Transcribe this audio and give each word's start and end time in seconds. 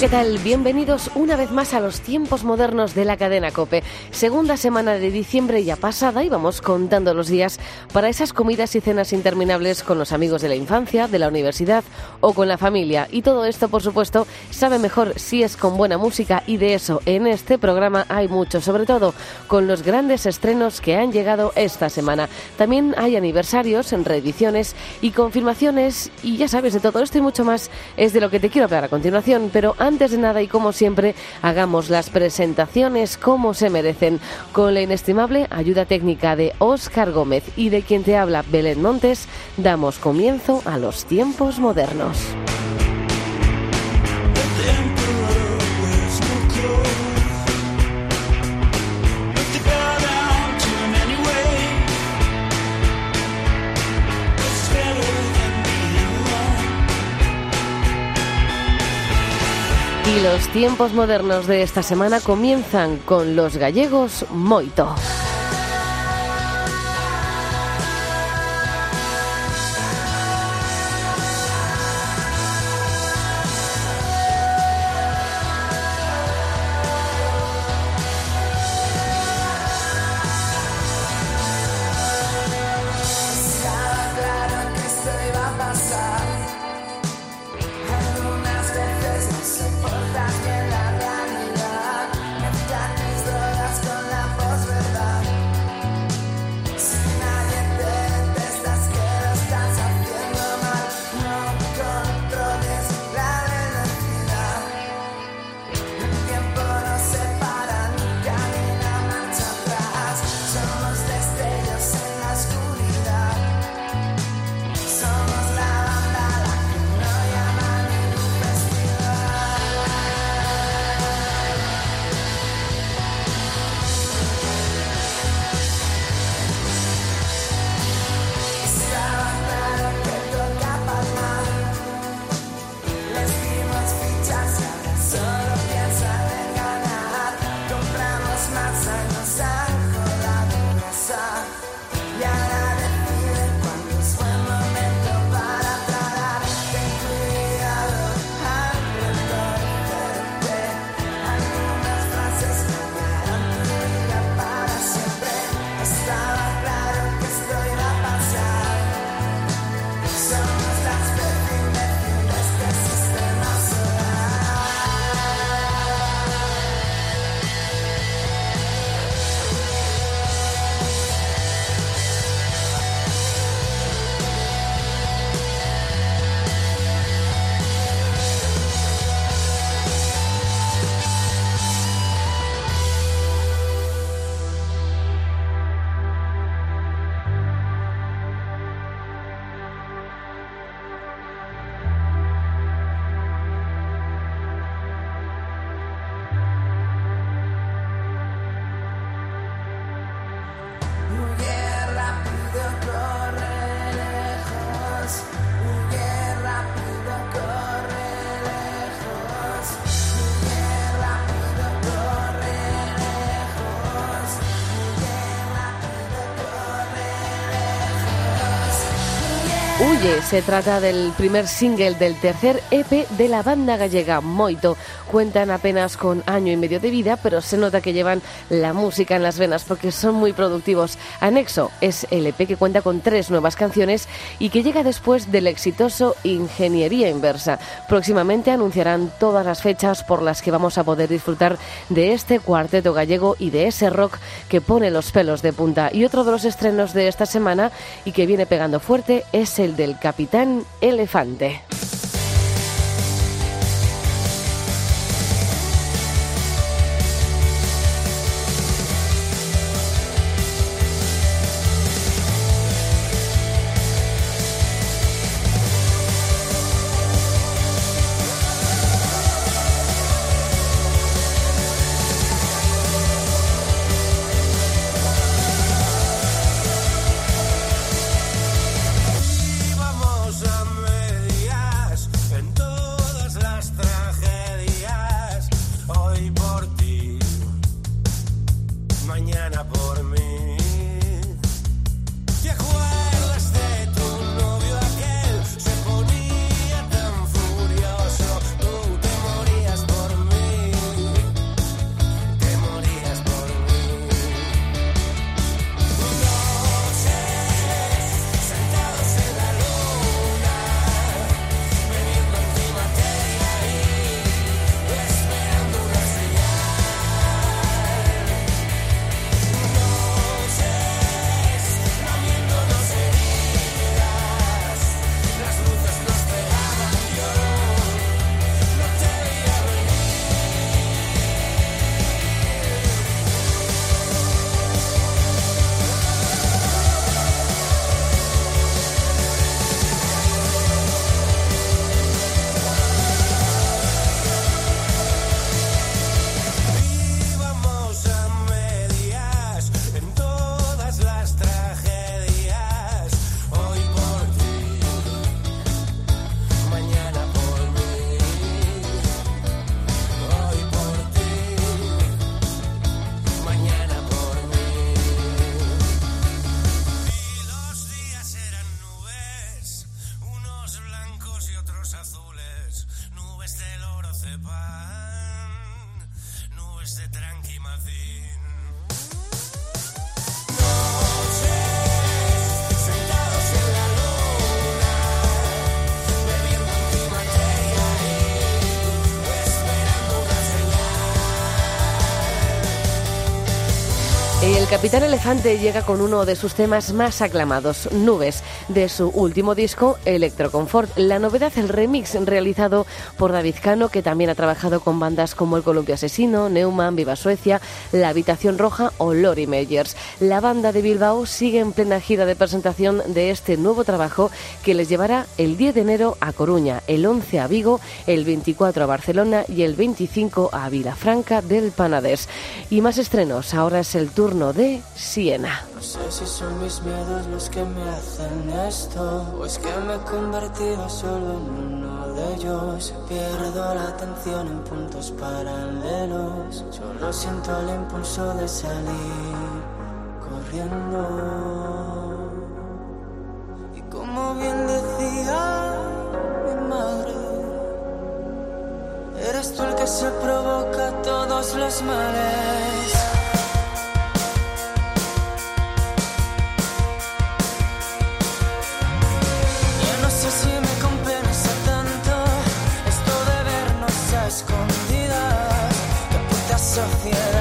¿Qué 0.00 0.08
tal? 0.08 0.38
Bienvenidos 0.38 1.10
una 1.16 1.34
vez 1.34 1.50
más 1.50 1.74
a 1.74 1.80
los 1.80 2.00
tiempos 2.00 2.44
modernos 2.44 2.94
de 2.94 3.04
la 3.04 3.16
cadena 3.16 3.50
Cope. 3.50 3.82
Segunda 4.12 4.56
semana 4.56 4.92
de 4.92 5.10
diciembre 5.10 5.64
ya 5.64 5.74
pasada 5.74 6.22
y 6.22 6.28
vamos 6.28 6.60
contando 6.60 7.14
los 7.14 7.26
días 7.26 7.58
para 7.92 8.08
esas 8.08 8.32
comidas 8.32 8.74
y 8.74 8.80
cenas 8.80 9.12
interminables 9.12 9.82
con 9.82 9.98
los 9.98 10.12
amigos 10.12 10.42
de 10.42 10.48
la 10.48 10.54
infancia, 10.54 11.08
de 11.08 11.18
la 11.18 11.28
universidad 11.28 11.84
o 12.20 12.32
con 12.32 12.48
la 12.48 12.58
familia. 12.58 13.08
Y 13.10 13.22
todo 13.22 13.44
esto, 13.44 13.68
por 13.68 13.82
supuesto, 13.82 14.26
sabe 14.50 14.78
mejor 14.78 15.18
si 15.18 15.42
es 15.42 15.56
con 15.56 15.76
buena 15.76 15.98
música 15.98 16.42
y 16.46 16.56
de 16.56 16.74
eso 16.74 17.00
en 17.06 17.26
este 17.26 17.58
programa 17.58 18.06
hay 18.08 18.28
mucho, 18.28 18.60
sobre 18.60 18.86
todo 18.86 19.14
con 19.46 19.66
los 19.66 19.82
grandes 19.82 20.26
estrenos 20.26 20.80
que 20.80 20.96
han 20.96 21.12
llegado 21.12 21.52
esta 21.56 21.88
semana. 21.88 22.28
También 22.56 22.94
hay 22.96 23.16
aniversarios, 23.16 23.92
reediciones 24.04 24.74
y 25.00 25.10
confirmaciones 25.10 26.10
y 26.22 26.36
ya 26.36 26.48
sabes, 26.48 26.74
de 26.74 26.80
todo 26.80 27.02
esto 27.02 27.18
y 27.18 27.22
mucho 27.22 27.44
más 27.44 27.70
es 27.96 28.12
de 28.12 28.20
lo 28.20 28.30
que 28.30 28.40
te 28.40 28.50
quiero 28.50 28.66
hablar 28.66 28.84
a 28.84 28.88
continuación, 28.88 29.50
pero 29.52 29.74
antes 29.78 30.10
de 30.10 30.18
nada 30.18 30.42
y 30.42 30.48
como 30.48 30.72
siempre, 30.72 31.14
hagamos 31.42 31.90
las 31.90 32.10
presentaciones 32.10 33.16
como 33.16 33.54
se 33.54 33.70
merecen, 33.70 34.20
con 34.52 34.74
la 34.74 34.82
inestimable 34.82 35.46
ayuda 35.50 35.84
técnica 35.84 36.36
de 36.36 36.52
Óscar 36.58 37.12
Gómez 37.12 37.44
y 37.56 37.70
de 37.70 37.77
quien 37.82 38.02
te 38.02 38.16
habla 38.16 38.44
Belén 38.50 38.82
Montes, 38.82 39.28
damos 39.56 39.98
comienzo 39.98 40.62
a 40.64 40.78
los 40.78 41.04
tiempos 41.04 41.58
modernos. 41.58 42.16
Y 60.16 60.20
los 60.20 60.48
tiempos 60.48 60.94
modernos 60.94 61.46
de 61.46 61.62
esta 61.62 61.82
semana 61.82 62.20
comienzan 62.20 62.96
con 62.98 63.36
los 63.36 63.56
gallegos 63.56 64.24
Moito. 64.30 64.94
Se 220.22 220.42
trata 220.42 220.80
del 220.80 221.12
primer 221.16 221.46
single 221.46 221.94
del 221.94 222.14
tercer 222.18 222.62
EP 222.70 223.08
de 223.10 223.28
la 223.28 223.42
banda 223.42 223.76
gallega 223.76 224.20
Moito. 224.20 224.76
Cuentan 225.10 225.50
apenas 225.50 225.96
con 225.96 226.22
año 226.26 226.52
y 226.52 226.56
medio 226.56 226.80
de 226.80 226.90
vida, 226.90 227.18
pero 227.22 227.40
se 227.40 227.56
nota 227.56 227.80
que 227.80 227.92
llevan 227.92 228.22
la 228.48 228.72
música 228.72 229.16
en 229.16 229.22
las 229.22 229.38
venas 229.38 229.64
porque 229.64 229.92
son 229.92 230.14
muy 230.14 230.32
productivos. 230.32 230.98
Anexo 231.20 231.70
es 231.80 232.06
el 232.10 232.26
EP 232.26 232.46
que 232.46 232.56
cuenta 232.56 232.82
con 232.82 233.00
tres 233.00 233.30
nuevas 233.30 233.56
canciones 233.56 234.08
y 234.38 234.48
que 234.48 234.62
llega 234.62 234.82
después 234.82 235.30
del 235.30 235.46
exitoso 235.46 236.14
Ingeniería 236.24 237.08
Inversa. 237.08 237.58
Próximamente 237.88 238.50
anunciarán 238.50 239.10
todas 239.18 239.44
las 239.44 239.62
fechas 239.62 240.04
por 240.04 240.22
las 240.22 240.42
que 240.42 240.50
vamos 240.50 240.78
a 240.78 240.84
poder 240.84 241.08
disfrutar 241.08 241.58
de 241.88 242.12
este 242.12 242.40
cuarteto 242.40 242.92
gallego 242.92 243.36
y 243.38 243.50
de 243.50 243.66
ese 243.66 243.90
rock 243.90 244.18
que 244.48 244.60
pone 244.60 244.90
los 244.90 245.12
pelos 245.12 245.42
de 245.42 245.52
punta. 245.52 245.90
Y 245.92 246.04
otro 246.04 246.24
de 246.24 246.32
los 246.32 246.44
estrenos 246.44 246.92
de 246.92 247.08
esta 247.08 247.26
semana 247.26 247.72
y 248.04 248.12
que 248.12 248.26
viene 248.26 248.46
pegando 248.46 248.80
fuerte 248.80 249.24
es 249.32 249.58
el 249.58 249.76
del 249.76 249.97
Capitán 250.00 250.64
Elefante. 250.80 251.62
mañana 289.18 289.64
por 289.64 290.04
mí. 290.04 290.27
Capitán 394.78 395.02
Elefante 395.02 395.58
llega 395.58 395.82
con 395.82 396.00
uno 396.00 396.24
de 396.24 396.36
sus 396.36 396.54
temas 396.54 396.92
más 396.92 397.20
aclamados, 397.20 397.90
Nubes, 397.90 398.44
de 398.68 398.88
su 398.88 399.08
último 399.08 399.56
disco, 399.56 399.98
Electroconfort. 400.04 400.96
La 400.96 401.18
novedad, 401.18 401.50
el 401.56 401.68
remix 401.68 402.14
realizado 402.24 402.86
por 403.16 403.32
David 403.32 403.56
Cano, 403.60 403.88
que 403.88 404.04
también 404.04 404.30
ha 404.30 404.36
trabajado 404.36 404.78
con 404.78 405.00
bandas 405.00 405.34
como 405.34 405.56
El 405.56 405.64
Columpio 405.64 405.96
Asesino, 405.96 406.48
Neumann, 406.48 406.94
Viva 406.94 407.16
Suecia, 407.16 407.60
La 407.90 408.10
Habitación 408.10 408.56
Roja 408.56 408.92
o 408.98 409.14
Lori 409.14 409.48
Meyers. 409.48 409.96
La 410.20 410.40
banda 410.40 410.70
de 410.70 410.80
Bilbao 410.80 411.26
sigue 411.26 411.58
en 411.58 411.72
plena 411.72 412.00
gira 412.00 412.24
de 412.24 412.36
presentación 412.36 413.02
de 413.08 413.30
este 413.30 413.56
nuevo 413.56 413.82
trabajo 413.82 414.30
que 414.62 414.74
les 414.74 414.88
llevará 414.88 415.26
el 415.38 415.56
10 415.56 415.74
de 415.74 415.80
enero 415.80 416.16
a 416.20 416.32
Coruña, 416.32 416.84
el 416.86 417.04
11 417.04 417.40
a 417.40 417.48
Vigo, 417.48 417.80
el 418.06 418.24
24 418.24 418.84
a 418.84 418.86
Barcelona 418.86 419.44
y 419.48 419.62
el 419.62 419.74
25 419.74 420.50
a 420.52 420.68
Vilafranca 420.68 421.42
del 421.42 421.72
Panadés. 421.72 422.28
Y 422.70 422.80
más 422.80 422.96
estrenos, 422.96 423.54
ahora 423.54 423.80
es 423.80 423.96
el 423.96 424.10
turno 424.10 424.52
de 424.52 424.67
Siena. 424.94 425.64
No 425.74 425.80
sé 425.82 425.98
si 426.10 426.26
son 426.26 426.60
mis 426.62 426.82
miedos 426.82 427.26
los 427.26 427.48
que 427.48 427.62
me 427.64 427.82
hacen 427.90 428.50
esto 428.66 429.24
o 429.38 429.44
es 429.44 429.58
que 429.58 429.72
me 429.86 429.94
he 429.94 429.98
convertido 430.00 430.88
solo 430.88 431.32
en 431.38 431.46
uno 431.64 432.08
de 432.14 432.34
ellos. 432.34 432.94
Pierdo 433.08 433.74
la 433.74 433.88
atención 433.88 434.46
en 434.48 434.58
puntos 434.64 435.12
paralelos. 435.12 436.64
Solo 436.70 437.12
siento 437.12 437.58
el 437.60 437.68
impulso 437.70 438.34
de 438.34 438.48
salir 438.48 439.58
corriendo. 440.26 441.00
Y 443.74 443.80
como 443.90 444.34
bien 444.34 444.66
decía 444.66 445.74
mi 446.44 446.68
madre, 446.68 447.14
eres 449.30 449.54
tú 449.54 449.62
el 449.62 449.74
que 449.74 449.86
se 449.86 450.10
provoca 450.22 451.02
todos 451.02 451.54
los 451.54 451.82
males. 451.82 453.07
Yeah. 467.10 467.37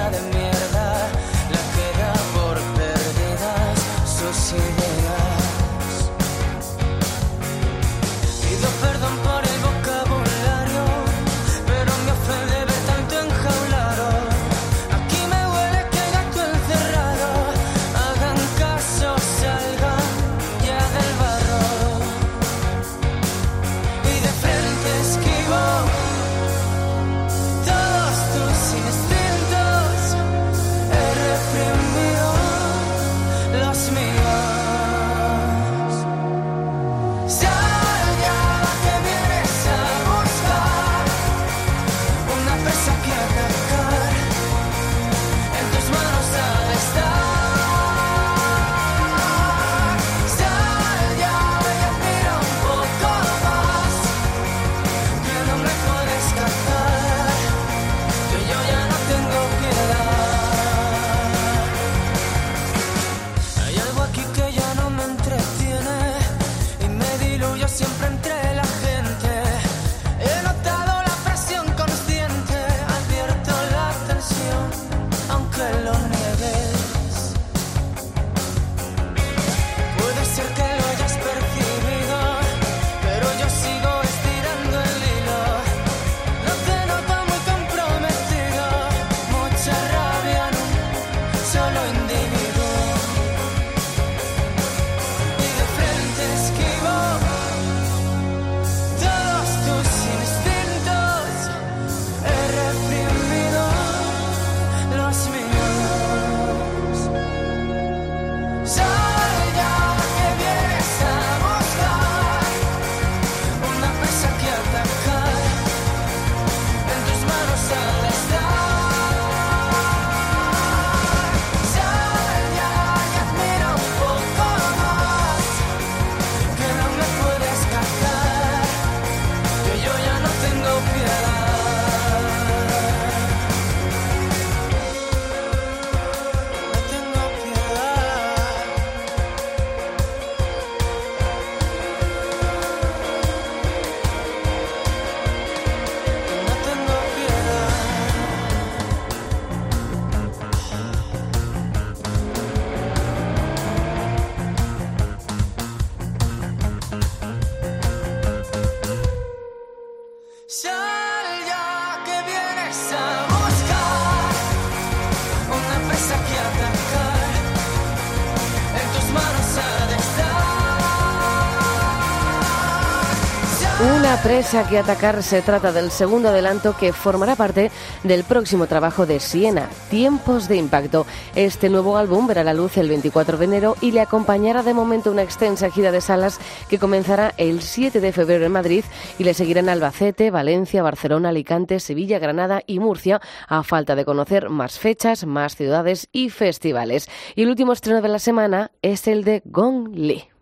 Estar. 174.32 174.58
Una 174.58 174.64
presa 174.64 174.68
que 174.68 174.78
atacar 174.78 175.24
se 175.24 175.42
trata 175.42 175.72
del 175.72 175.90
segundo 175.90 176.28
adelanto 176.28 176.76
que 176.76 176.92
formará 176.92 177.38
parte 177.38 177.72
del 178.04 178.26
próximo 178.26 178.68
trabajo 178.68 179.06
de 179.06 179.22
Siena, 179.22 179.70
Tiempos 179.90 180.50
de 180.50 180.58
Impacto. 180.58 181.06
Este 181.34 181.70
nuevo 181.70 181.98
álbum 181.98 182.28
verá 182.28 182.44
la 182.44 182.54
luz 182.54 182.76
el 182.78 182.90
24 182.90 183.38
de 183.38 183.46
enero 183.46 183.76
y 183.80 183.92
le 183.92 184.02
acompañará 184.02 184.64
de 184.64 184.74
momento 184.74 185.12
una 185.12 185.24
extensa 185.24 185.70
gira 185.70 185.94
de 185.94 186.02
salas 186.02 186.40
que 186.68 186.78
comenzará 186.78 187.34
el 187.38 187.62
7 187.62 188.02
de 188.02 188.12
febrero 188.12 188.46
en 188.46 188.52
Madrid 188.52 188.84
y 189.18 189.24
le 189.24 189.34
seguirán 189.34 189.70
Albacete, 189.70 190.30
Valencia, 190.30 190.84
Barcelona, 190.84 191.30
Alicante, 191.30 191.80
Sevilla, 191.80 192.20
Granada 192.20 192.62
y 192.68 192.80
Murcia, 192.80 193.22
a 193.48 193.64
falta 193.64 193.96
de 193.96 194.04
conocer 194.04 194.50
más 194.50 194.78
fechas, 194.78 195.26
más 195.26 195.56
ciudades 195.56 196.10
y 196.12 196.30
festivales. 196.30 197.08
Y 197.36 197.44
el 197.44 197.50
último 197.50 197.72
estreno 197.72 198.02
de 198.02 198.10
la 198.10 198.20
semana 198.20 198.72
es 198.82 199.08
el 199.08 199.24
de 199.24 199.42
Gong 199.46 199.96
Li. 199.96 200.37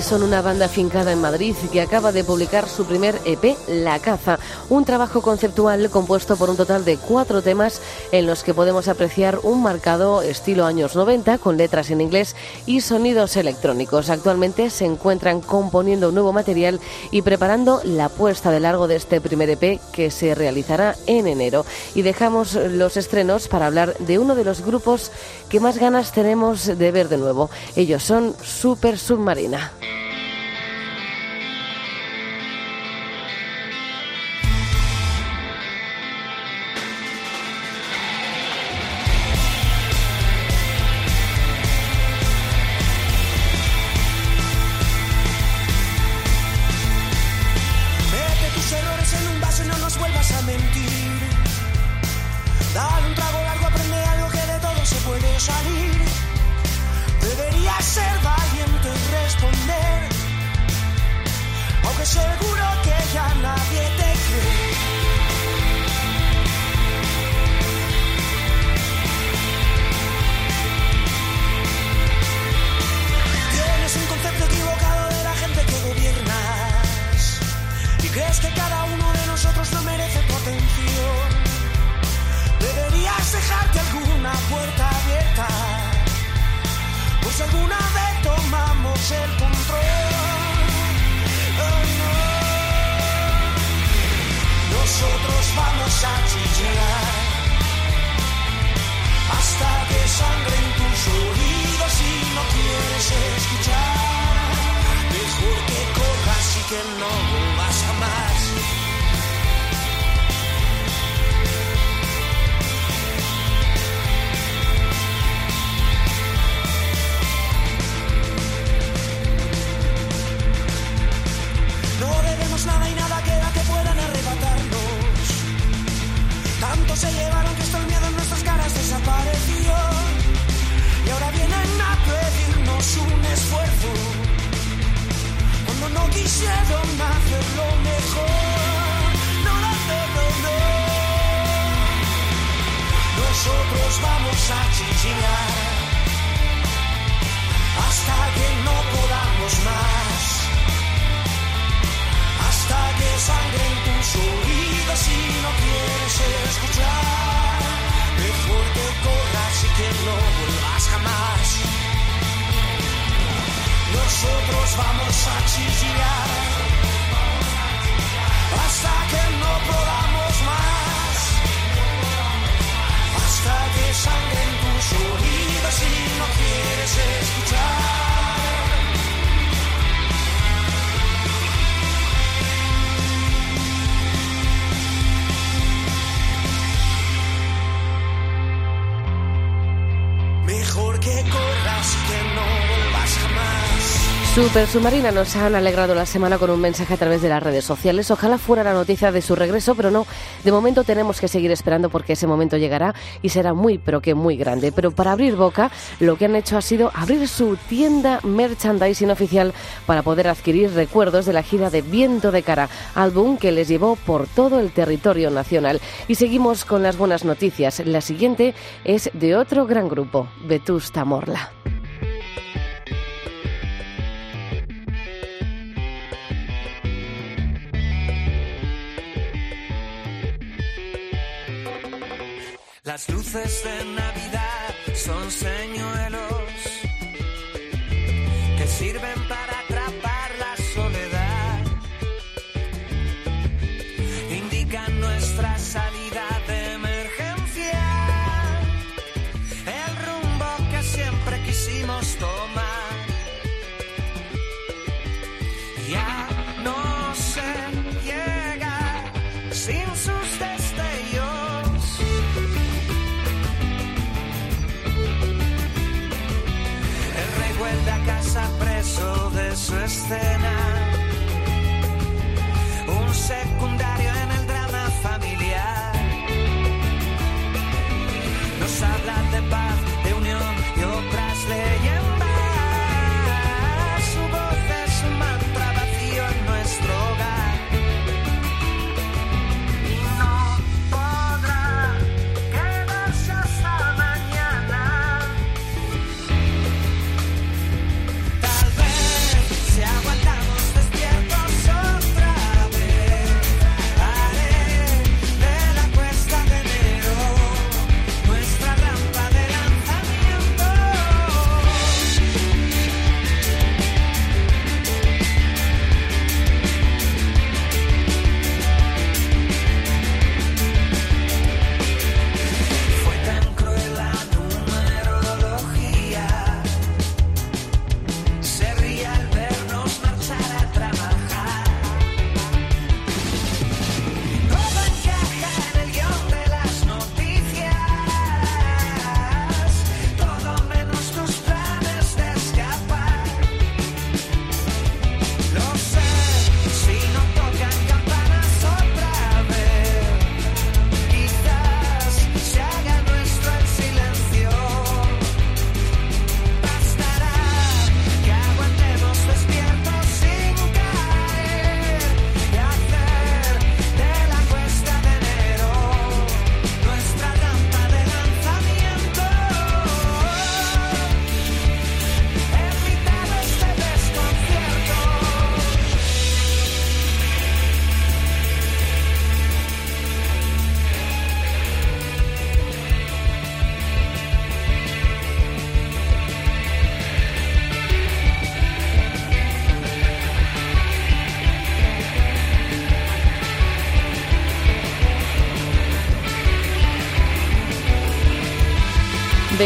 Son 0.00 0.22
una 0.22 0.42
banda 0.42 0.68
fincada 0.68 1.12
en 1.12 1.20
Madrid 1.20 1.54
que 1.70 1.80
acaba 1.80 2.12
de 2.12 2.24
publicar 2.24 2.68
su 2.68 2.86
primer 2.86 3.20
EP, 3.24 3.56
La 3.68 3.98
Caza, 3.98 4.38
un 4.68 4.84
trabajo 4.84 5.20
conceptual 5.20 5.90
compuesto 5.90 6.36
por 6.36 6.48
un 6.50 6.56
total 6.56 6.84
de 6.84 6.96
cuatro 6.96 7.42
temas 7.42 7.80
en 8.10 8.26
los 8.26 8.42
que 8.42 8.54
podemos 8.54 8.88
apreciar 8.88 9.40
un 9.42 9.62
marcado 9.62 10.22
estilo 10.22 10.64
años 10.64 10.96
90 10.96 11.38
con 11.38 11.56
letras 11.56 11.90
en 11.90 12.00
inglés 12.00 12.36
y 12.64 12.80
sonidos 12.80 13.36
electrónicos. 13.36 14.08
Actualmente 14.08 14.70
se 14.70 14.86
encuentran 14.86 15.40
componiendo 15.40 16.10
nuevo 16.10 16.32
material 16.32 16.80
y 17.10 17.22
preparando 17.22 17.80
la 17.84 18.08
puesta 18.08 18.50
de 18.50 18.60
largo 18.60 18.88
de 18.88 18.96
este 18.96 19.20
primer 19.20 19.50
EP 19.50 19.80
que 19.92 20.10
se 20.10 20.34
realizará 20.34 20.96
en 21.06 21.26
enero. 21.26 21.66
Y 21.94 22.02
dejamos 22.02 22.54
los 22.54 22.96
estrenos 22.96 23.46
para 23.46 23.66
hablar 23.66 23.96
de 23.98 24.18
uno 24.18 24.34
de 24.34 24.44
los 24.44 24.64
grupos 24.64 25.12
que 25.48 25.60
más 25.60 25.78
ganas 25.78 26.12
tenemos 26.12 26.66
de 26.66 26.92
ver 26.92 27.08
de 27.08 27.18
nuevo. 27.18 27.50
Ellos 27.76 28.02
son 28.02 28.34
Super 28.42 28.98
Submarina. 28.98 29.72
Quisieron 136.22 136.88
hacerlo 137.10 137.66
mejor. 137.82 138.30
No, 139.44 139.54
no, 139.64 139.72
no, 139.88 140.00
no, 140.14 140.24
no. 140.44 140.56
Nosotros 143.20 143.90
vamos 144.06 144.40
a 144.50 144.62
chillar. 145.00 145.52
Hasta 147.84 148.16
que 148.34 148.48
no 148.66 148.76
podamos 148.94 149.52
más 149.66 150.22
hasta 152.48 152.78
que 152.98 153.10
sangren 153.26 153.61
Nosotros 164.22 164.76
vamos 164.76 165.26
a 165.26 165.46
chillar 165.46 166.28
hasta 168.64 168.92
que 169.10 169.22
no 169.42 169.52
podamos 169.68 170.34
más. 170.46 171.16
Hasta 173.16 173.56
que 173.74 173.86
sangren 173.94 174.52
tus 174.62 174.86
oídos 174.92 175.76
y 175.82 175.94
no 176.20 176.26
quieres 176.38 176.92
escuchar. 177.20 178.02
Mejor 190.46 191.00
que 191.00 191.14
corras 191.28 191.41
Super 194.34 194.66
Submarina 194.66 195.10
nos 195.10 195.36
han 195.36 195.54
alegrado 195.54 195.94
la 195.94 196.06
semana 196.06 196.38
con 196.38 196.48
un 196.48 196.58
mensaje 196.58 196.94
a 196.94 196.96
través 196.96 197.20
de 197.20 197.28
las 197.28 197.42
redes 197.42 197.66
sociales. 197.66 198.10
Ojalá 198.10 198.38
fuera 198.38 198.64
la 198.64 198.72
noticia 198.72 199.12
de 199.12 199.20
su 199.20 199.36
regreso, 199.36 199.74
pero 199.74 199.90
no. 199.90 200.06
De 200.42 200.50
momento 200.50 200.84
tenemos 200.84 201.20
que 201.20 201.28
seguir 201.28 201.50
esperando 201.50 201.90
porque 201.90 202.14
ese 202.14 202.26
momento 202.26 202.56
llegará 202.56 202.94
y 203.20 203.28
será 203.28 203.52
muy, 203.52 203.76
pero 203.76 204.00
que 204.00 204.14
muy 204.14 204.38
grande. 204.38 204.72
Pero 204.72 204.90
para 204.90 205.12
abrir 205.12 205.36
boca, 205.36 205.70
lo 206.00 206.16
que 206.16 206.24
han 206.24 206.34
hecho 206.34 206.56
ha 206.56 206.62
sido 206.62 206.90
abrir 206.94 207.28
su 207.28 207.58
tienda 207.68 208.20
merchandising 208.22 209.10
oficial 209.10 209.52
para 209.84 210.00
poder 210.00 210.28
adquirir 210.28 210.72
recuerdos 210.72 211.26
de 211.26 211.34
la 211.34 211.42
gira 211.42 211.68
de 211.68 211.82
Viento 211.82 212.32
de 212.32 212.42
Cara, 212.42 212.70
álbum 212.94 213.36
que 213.36 213.52
les 213.52 213.68
llevó 213.68 213.96
por 213.96 214.26
todo 214.28 214.60
el 214.60 214.72
territorio 214.72 215.30
nacional. 215.30 215.78
Y 216.08 216.14
seguimos 216.14 216.64
con 216.64 216.82
las 216.82 216.96
buenas 216.96 217.26
noticias. 217.26 217.82
La 217.84 218.00
siguiente 218.00 218.54
es 218.84 219.10
de 219.12 219.36
otro 219.36 219.66
gran 219.66 219.90
grupo, 219.90 220.26
Vetusta 220.46 221.04
Morla. 221.04 221.50
Las 232.92 233.08
luces 233.08 233.64
de 233.64 233.84
Navidad 233.86 234.74
son 234.94 235.30
señuelos 235.30 236.52
que 238.58 238.66
sirven 238.66 239.21
su 270.12 270.41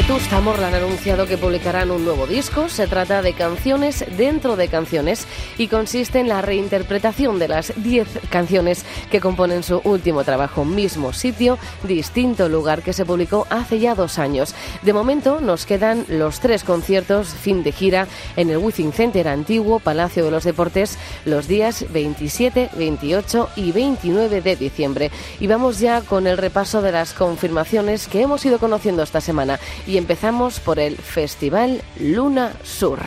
Vetusta 0.08 0.40
Morla 0.40 0.68
han 0.68 0.74
anunciado 0.74 1.26
que 1.26 1.36
publicarán 1.36 1.90
un 1.90 2.04
nuevo 2.04 2.28
disco. 2.28 2.68
Se 2.68 2.86
trata 2.86 3.22
de 3.22 3.32
canciones 3.32 4.04
dentro 4.16 4.54
de 4.54 4.68
canciones 4.68 5.26
y 5.58 5.66
consiste 5.66 6.20
en 6.20 6.28
la 6.28 6.42
reinterpretación 6.42 7.40
de 7.40 7.48
las 7.48 7.72
10 7.74 8.20
canciones 8.30 8.84
que 9.10 9.20
componen 9.20 9.64
su 9.64 9.80
último 9.82 10.22
trabajo. 10.22 10.64
Mismo 10.64 11.12
sitio, 11.12 11.58
distinto 11.82 12.48
lugar 12.48 12.82
que 12.82 12.92
se 12.92 13.04
publicó 13.04 13.48
hace 13.50 13.80
ya 13.80 13.96
dos 13.96 14.20
años. 14.20 14.54
De 14.82 14.92
momento 14.92 15.40
nos 15.40 15.66
quedan 15.66 16.04
los 16.06 16.38
tres 16.38 16.62
conciertos, 16.62 17.34
fin 17.34 17.64
de 17.64 17.72
gira, 17.72 18.06
en 18.36 18.50
el 18.50 18.58
Wizzing 18.58 18.92
Center 18.92 19.26
antiguo, 19.26 19.80
Palacio 19.80 20.24
de 20.24 20.30
los 20.30 20.44
Deportes, 20.44 20.98
los 21.24 21.48
días 21.48 21.84
27, 21.92 22.70
28 22.76 23.48
y 23.56 23.72
29 23.72 24.40
de 24.40 24.54
diciembre. 24.54 25.10
Y 25.40 25.48
vamos 25.48 25.80
ya 25.80 26.00
con 26.02 26.28
el 26.28 26.38
repaso 26.38 26.80
de 26.80 26.92
las 26.92 27.12
confirmaciones 27.12 28.06
que 28.06 28.20
hemos 28.22 28.46
ido 28.46 28.60
conociendo 28.60 29.02
esta 29.02 29.20
semana 29.20 29.58
y 29.84 29.95
empezamos 29.98 30.61
por 30.61 30.78
el 30.78 30.96
Festival 30.96 31.82
Luna 32.00 32.52
Sur. 32.62 33.00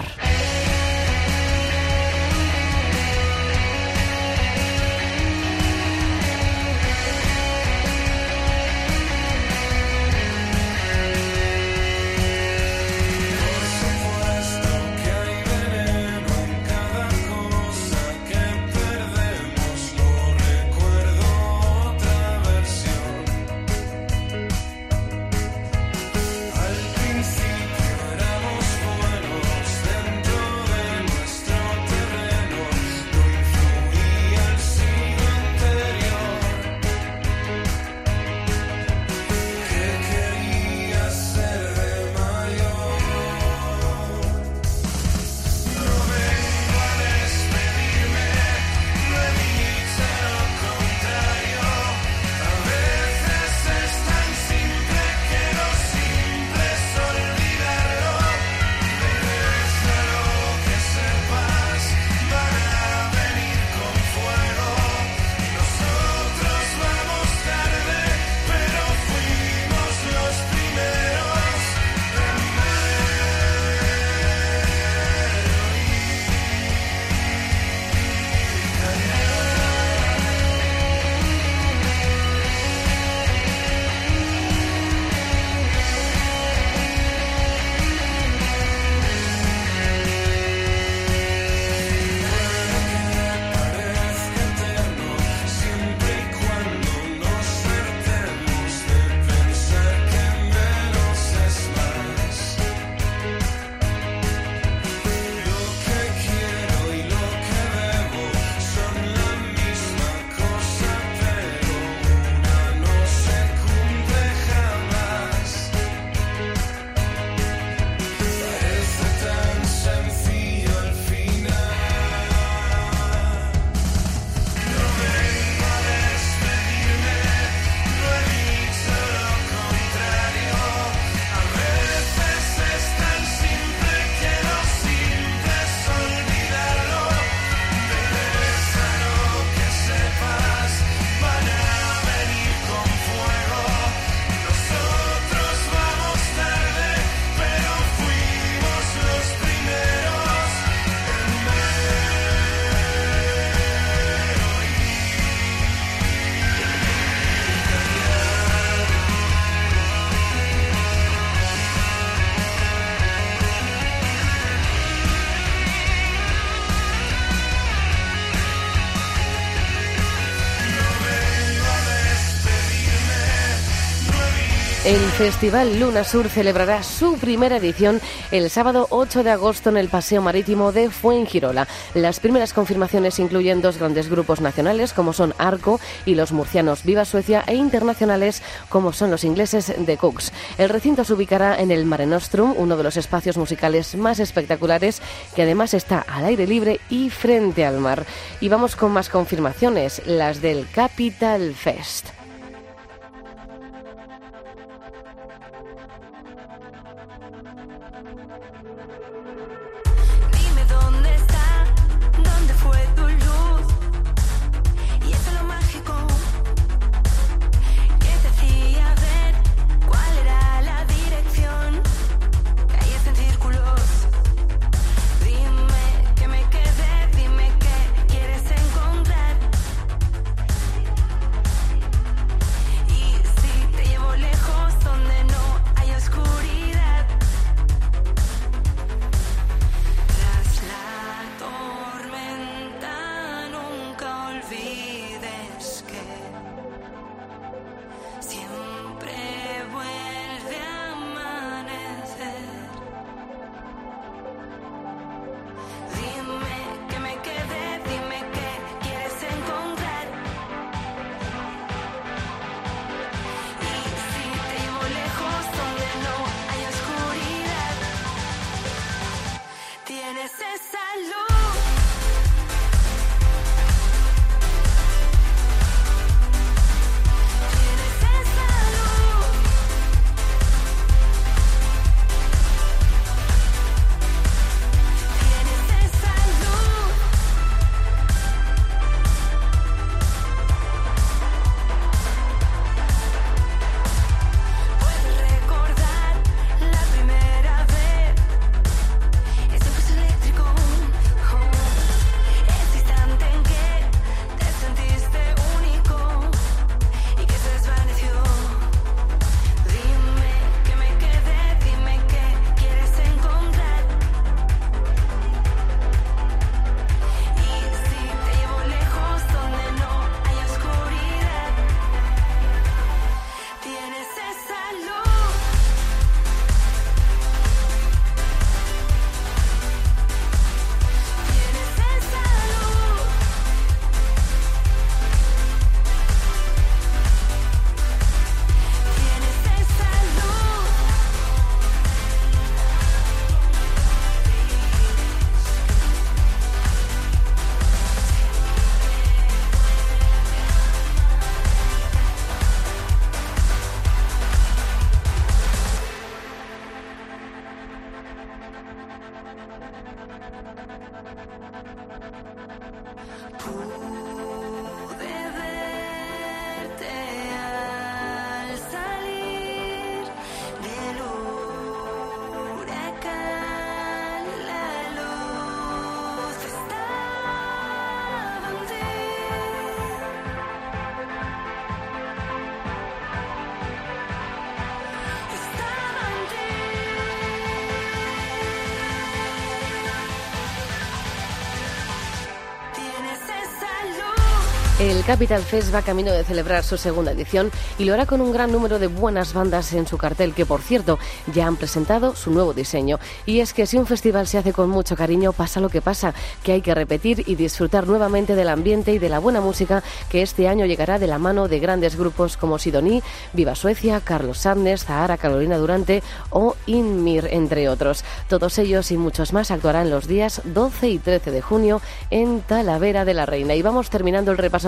Festival 175.19 175.81
Luna 175.81 176.05
Sur 176.05 176.29
celebrará 176.29 176.81
su 176.81 177.17
primera 177.17 177.57
edición 177.57 177.99
el 178.31 178.49
sábado 178.49 178.87
8 178.89 179.21
de 179.23 179.31
agosto 179.31 179.69
en 179.69 179.75
el 179.75 179.89
Paseo 179.89 180.21
Marítimo 180.21 180.71
de 180.71 180.89
Fuengirola. 180.89 181.67
Las 181.93 182.21
primeras 182.21 182.53
confirmaciones 182.53 183.19
incluyen 183.19 183.61
dos 183.61 183.77
grandes 183.77 184.09
grupos 184.09 184.39
nacionales 184.39 184.93
como 184.93 185.11
son 185.11 185.33
Arco 185.37 185.81
y 186.05 186.15
los 186.15 186.31
murcianos 186.31 186.85
Viva 186.85 187.03
Suecia 187.03 187.43
e 187.47 187.55
internacionales 187.55 188.41
como 188.69 188.93
son 188.93 189.11
los 189.11 189.25
ingleses 189.25 189.73
de 189.77 189.97
Cooks. 189.97 190.31
El 190.57 190.69
recinto 190.69 191.03
se 191.03 191.15
ubicará 191.15 191.59
en 191.59 191.71
el 191.71 191.83
Mare 191.83 192.05
Nostrum, 192.05 192.53
uno 192.55 192.77
de 192.77 192.83
los 192.83 192.95
espacios 192.95 193.35
musicales 193.35 193.95
más 193.95 194.21
espectaculares 194.21 195.01
que 195.35 195.41
además 195.41 195.73
está 195.73 195.99
al 195.99 196.23
aire 196.23 196.47
libre 196.47 196.79
y 196.89 197.09
frente 197.09 197.65
al 197.65 197.81
mar. 197.81 198.05
Y 198.39 198.47
vamos 198.47 198.77
con 198.77 198.93
más 198.93 199.09
confirmaciones, 199.09 200.01
las 200.05 200.41
del 200.41 200.65
Capital 200.71 201.53
Fest. 201.55 202.18
Thank 203.99 204.23
you. 208.53 208.58
Capital 395.09 395.41
Fest 395.41 395.73
va 395.73 395.81
camino 395.81 396.11
de 396.11 396.23
celebrar 396.23 396.63
su 396.63 396.77
segunda 396.77 397.13
edición 397.13 397.49
y 397.79 397.85
lo 397.85 397.95
hará 397.95 398.05
con 398.05 398.21
un 398.21 398.31
gran 398.31 398.51
número 398.51 398.77
de 398.77 398.85
buenas 398.85 399.33
bandas 399.33 399.73
en 399.73 399.87
su 399.87 399.97
cartel 399.97 400.35
que, 400.35 400.45
por 400.45 400.61
cierto, 400.61 400.99
ya 401.33 401.47
han 401.47 401.55
presentado 401.55 402.15
su 402.15 402.29
nuevo 402.29 402.53
diseño. 402.53 402.99
Y 403.25 403.39
es 403.39 403.51
que 403.53 403.65
si 403.65 403.77
un 403.77 403.87
festival 403.87 404.27
se 404.27 404.37
hace 404.37 404.53
con 404.53 404.69
mucho 404.69 404.95
cariño, 404.95 405.33
pasa 405.33 405.61
lo 405.61 405.69
que 405.69 405.81
pasa, 405.81 406.13
que 406.43 406.51
hay 406.51 406.61
que 406.61 406.75
repetir 406.75 407.23
y 407.25 407.33
disfrutar 407.33 407.87
nuevamente 407.87 408.35
del 408.35 408.49
ambiente 408.49 408.93
y 408.93 408.99
de 408.99 409.09
la 409.09 409.17
buena 409.17 409.41
música 409.41 409.81
que 410.09 410.21
este 410.21 410.47
año 410.47 410.67
llegará 410.67 410.99
de 410.99 411.07
la 411.07 411.17
mano 411.17 411.47
de 411.47 411.57
grandes 411.57 411.95
grupos 411.95 412.37
como 412.37 412.59
Sidoní, 412.59 413.01
Viva 413.33 413.55
Suecia, 413.55 414.01
Carlos 414.01 414.37
Sández, 414.37 414.83
Zahara, 414.83 415.17
Carolina 415.17 415.57
Durante 415.57 416.03
o 416.29 416.55
Inmir, 416.67 417.29
entre 417.31 417.67
otros. 417.67 418.05
Todos 418.27 418.59
ellos 418.59 418.91
y 418.91 418.97
muchos 418.97 419.33
más 419.33 419.49
actuarán 419.49 419.89
los 419.89 420.07
días 420.07 420.43
12 420.45 420.87
y 420.87 420.99
13 420.99 421.31
de 421.31 421.41
junio 421.41 421.81
en 422.11 422.41
Talavera 422.41 423.05
de 423.05 423.15
la 423.15 423.25
Reina. 423.25 423.55
Y 423.55 423.63
vamos 423.63 423.89
terminando 423.89 424.31
el 424.31 424.37
repaso 424.37 424.67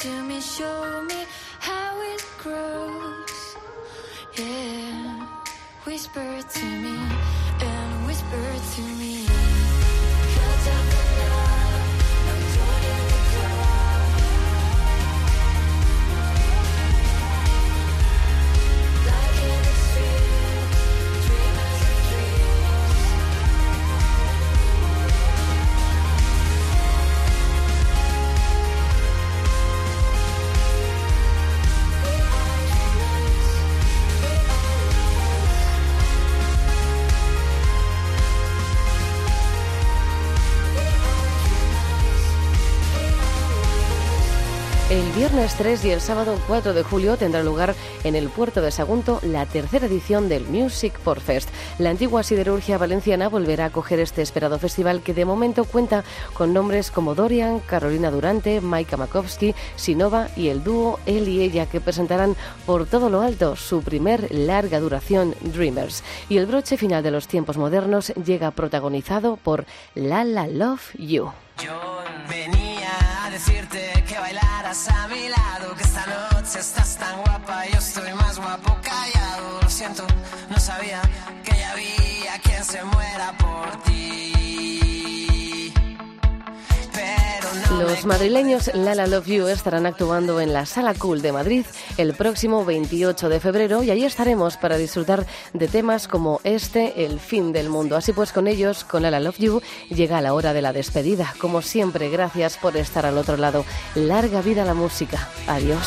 to 0.00 0.22
me. 0.22 0.40
Show 0.40 1.04
me 1.08 1.24
how 1.58 2.00
it 2.02 2.24
grows. 2.38 3.56
Yeah, 4.36 5.26
whisper 5.84 6.42
to 6.42 6.66
me, 6.66 6.98
and 7.60 8.06
whisper 8.06 8.46
to 8.74 8.82
me. 8.82 9.25
Viernes 45.36 45.58
3 45.58 45.84
y 45.84 45.90
el 45.90 46.00
sábado 46.00 46.40
4 46.46 46.72
de 46.72 46.82
julio 46.82 47.18
tendrá 47.18 47.42
lugar 47.42 47.74
en 48.04 48.16
el 48.16 48.30
puerto 48.30 48.62
de 48.62 48.70
Sagunto 48.70 49.20
la 49.22 49.44
tercera 49.44 49.84
edición 49.84 50.30
del 50.30 50.46
Music 50.46 50.98
Port 51.00 51.20
Fest. 51.20 51.50
La 51.78 51.90
antigua 51.90 52.22
siderurgia 52.22 52.78
valenciana 52.78 53.28
volverá 53.28 53.64
a 53.64 53.66
acoger 53.66 54.00
este 54.00 54.22
esperado 54.22 54.58
festival 54.58 55.02
que 55.02 55.12
de 55.12 55.26
momento 55.26 55.66
cuenta 55.66 56.04
con 56.32 56.54
nombres 56.54 56.90
como 56.90 57.14
Dorian, 57.14 57.60
Carolina 57.60 58.10
Durante, 58.10 58.62
Maika 58.62 58.96
Makowski, 58.96 59.54
Sinova 59.76 60.28
y 60.36 60.48
el 60.48 60.64
dúo 60.64 61.00
Él 61.04 61.28
y 61.28 61.42
Ella 61.42 61.66
que 61.66 61.82
presentarán 61.82 62.34
por 62.64 62.86
todo 62.86 63.10
lo 63.10 63.20
alto 63.20 63.56
su 63.56 63.82
primer 63.82 64.32
larga 64.32 64.80
duración 64.80 65.34
Dreamers. 65.42 66.02
Y 66.30 66.38
el 66.38 66.46
broche 66.46 66.78
final 66.78 67.02
de 67.02 67.10
los 67.10 67.28
tiempos 67.28 67.58
modernos 67.58 68.08
llega 68.24 68.52
protagonizado 68.52 69.36
por 69.36 69.66
Lala 69.94 70.46
Love 70.46 70.94
You. 70.94 71.30
Yo 71.62 71.78
venía 72.26 73.26
a 73.26 73.30
decirte 73.30 74.02
que 74.08 74.16
bailaras 74.66 74.88
a 74.88 75.08
mi 75.08 75.28
lado, 75.28 75.74
que 75.76 75.82
esta 75.82 76.04
noche 76.06 76.58
estás 76.58 76.96
tan 76.96 77.22
guapa, 77.22 77.66
yo 77.66 77.78
estoy 77.78 78.12
más 78.14 78.38
guapo 78.38 78.76
callado. 78.82 79.60
Lo 79.62 79.70
siento, 79.70 80.06
no 80.48 80.58
sabía 80.58 81.02
que 81.44 81.56
ya 81.56 81.72
había 81.72 82.38
quien 82.42 82.64
se 82.64 82.82
muera 82.84 83.32
por 83.38 83.82
ti. 83.82 84.35
Los 87.78 88.06
madrileños 88.06 88.70
Lala 88.74 89.06
Love 89.06 89.26
You 89.26 89.46
estarán 89.48 89.84
actuando 89.84 90.40
en 90.40 90.52
la 90.52 90.64
Sala 90.64 90.94
Cool 90.94 91.20
de 91.20 91.32
Madrid 91.32 91.66
el 91.98 92.14
próximo 92.14 92.64
28 92.64 93.28
de 93.28 93.38
febrero 93.38 93.82
y 93.82 93.90
ahí 93.90 94.04
estaremos 94.04 94.56
para 94.56 94.78
disfrutar 94.78 95.26
de 95.52 95.68
temas 95.68 96.08
como 96.08 96.40
este, 96.42 97.04
El 97.04 97.20
fin 97.20 97.52
del 97.52 97.68
mundo. 97.68 97.96
Así 97.96 98.12
pues, 98.12 98.32
con 98.32 98.48
ellos, 98.48 98.84
con 98.84 99.02
Lala 99.02 99.20
Love 99.20 99.38
You, 99.38 99.62
llega 99.90 100.22
la 100.22 100.32
hora 100.32 100.54
de 100.54 100.62
la 100.62 100.72
despedida. 100.72 101.34
Como 101.38 101.60
siempre, 101.60 102.08
gracias 102.08 102.56
por 102.56 102.76
estar 102.76 103.04
al 103.04 103.18
otro 103.18 103.36
lado. 103.36 103.64
Larga 103.94 104.40
vida 104.40 104.64
la 104.64 104.74
música. 104.74 105.28
Adiós. 105.46 105.86